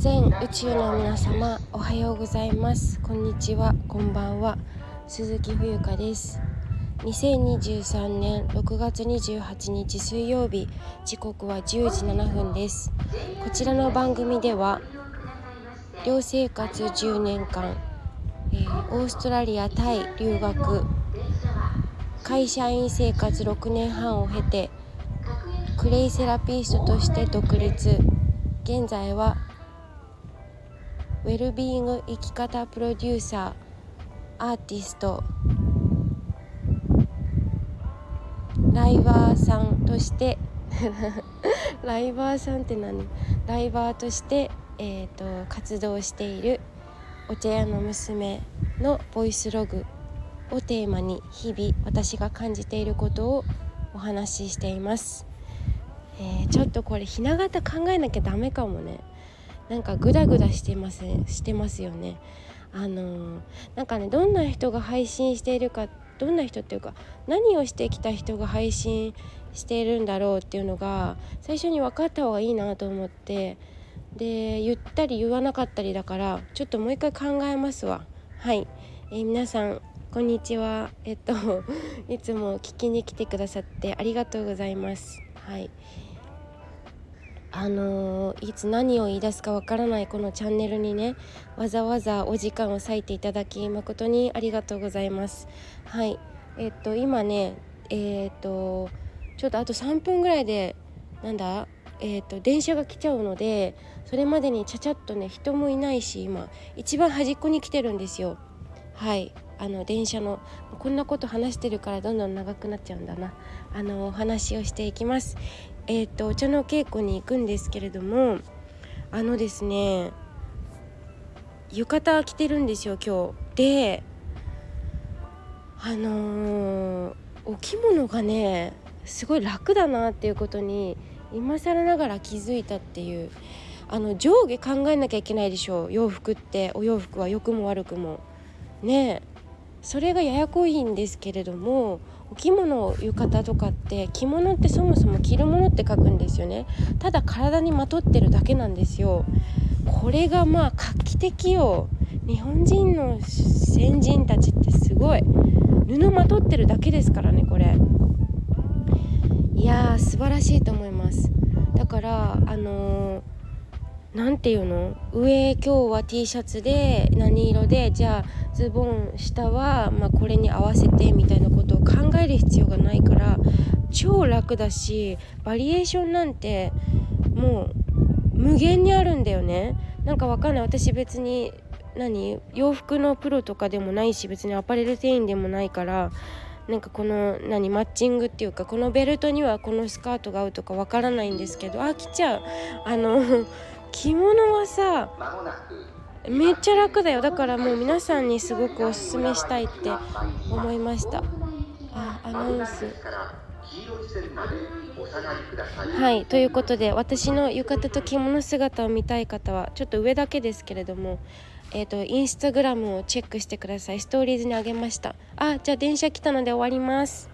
[0.00, 2.98] 全宇宙の皆様おはようございます。
[3.00, 3.74] こんにちは。
[3.86, 4.56] こんばんは。
[5.06, 6.40] 鈴木冬香です。
[7.00, 10.66] 2023年6月28日水曜日
[11.04, 12.90] 時刻は10時7分です。
[13.44, 14.80] こちらの番組では
[16.06, 17.76] 寮生活10年間、
[18.54, 20.82] えー、オーストラリアタイ留学
[22.22, 24.70] 会社員生活6年半を経て
[25.76, 27.98] クレイセラピストとして独立。
[28.62, 29.36] 現在は
[31.24, 35.22] ウェルビーイング生き方プロデューサーアーティスト。
[38.72, 40.38] ライバーさんとして。
[41.84, 43.06] ライバーさんって何？
[43.46, 46.60] ライバーとして、えーと、活動している。
[47.28, 48.42] お茶屋の娘
[48.80, 49.84] のボイスログ。
[50.50, 53.44] をテーマに日々私が感じていることを
[53.94, 55.26] お話ししています、
[56.18, 59.00] えー、ちょっとこれひな形考えなきゃダメかもね。
[59.70, 62.18] なんかグダグダしてますしてますよね。
[62.72, 63.40] あの
[63.76, 66.94] なんかねどんな人が配信しているかどんな人っていうか
[67.26, 69.14] 何をしてきた人が配信
[69.52, 73.56] しているんだろうっていうのが最初に分かった方がいいなと思って
[74.16, 78.04] で言ったり言わなかったりだからちょっともう一回考えますわ。
[78.38, 78.66] はい、
[79.10, 79.80] えー、皆さん
[80.12, 80.90] こんにちは。
[81.04, 81.32] えっと
[82.12, 85.20] いつも聞きに来てくださってありがとうございます。
[85.34, 85.70] はい。
[87.52, 91.16] あの、いつ何を言い出すかわからないこのチャンネルにね
[91.56, 95.48] わざわざお時間を割いていただき誠にありがとうございます。
[95.84, 96.18] はい。
[96.58, 97.56] えっと今ね
[97.88, 98.88] えー、っと
[99.36, 100.76] ちょっとあと3分ぐらいで
[101.22, 101.66] なんだ
[102.02, 108.38] えーと、と電車が来ちゃうのでそれまでにちゃちゃっとね人もいないし今一番端っこに来てるんですよ。
[108.94, 109.34] はい。
[109.58, 110.40] あの電車の
[110.78, 113.34] こんなこと話してるからどんどん長くなっちゃうんだな。
[113.74, 115.36] あのお話をしていきます。
[115.90, 118.38] えっ、ー、とお茶の稽古に行くんですけれども
[119.10, 120.12] あのですね
[121.72, 123.56] 浴衣着てるんですよ今日。
[123.56, 124.04] で
[125.80, 128.72] あのー、お着物がね
[129.04, 130.96] すごい楽だなっていうことに
[131.32, 133.30] 今更ながら気づいたっていう。
[133.92, 136.70] あの上下考えなきゃいけないでしょう洋服って。
[136.74, 138.20] お洋服は良くも悪くも。
[138.84, 139.22] ね。
[139.82, 141.98] それがややこいんですけれども
[142.30, 146.66] お着物浴衣とかって着物ってそもそも着るものって書くんですよね。
[146.98, 149.24] ただ体にまとってるだけなんですよ。
[149.84, 151.88] これがまあ画期的よ。
[152.26, 155.22] 日本人の先人たちってすごい。
[155.88, 157.76] 布まとってるだけですからねこれ。
[159.54, 161.30] いやー素晴らしいと思います。
[161.74, 163.39] だからあのー
[164.12, 164.96] 何て言うの？
[165.12, 173.38] 上今日は T シャツで何色でじゃあズボン下は、まあ、これに合わせてみたいなことを考える必要がないから
[173.92, 176.72] 超楽だしバリエーションなんて
[177.34, 177.70] も
[178.34, 179.76] う無限にあるんだよね。
[180.04, 180.62] なんかわかんない。
[180.62, 181.52] 私別に
[181.96, 182.40] 何？
[182.54, 186.10] 洋服のプロとかでもないし別にアパレル店員でもないから
[186.68, 187.70] なんかこの何？
[187.70, 192.42] マッチングっていうかこのベルトにはこのスカートが合うとかわからないんですけどあ来ちゃう。
[192.86, 193.46] あの
[193.90, 195.08] 着物はさ
[196.28, 197.22] めっちゃ楽だよ。
[197.22, 199.90] だからもう皆さんにすごくおすすめしたいって
[200.50, 201.22] 思いました。
[201.92, 202.84] あアナウンス。
[205.98, 211.20] はいということで私の浴衣と着物姿を見たい方はちょっと上だけですけれども
[211.72, 214.00] えっ、ー、とインスタグラムをチェックしてください。
[214.00, 215.14] ストーリーズにあげました。
[215.36, 217.30] あじゃあ電車来たので終わります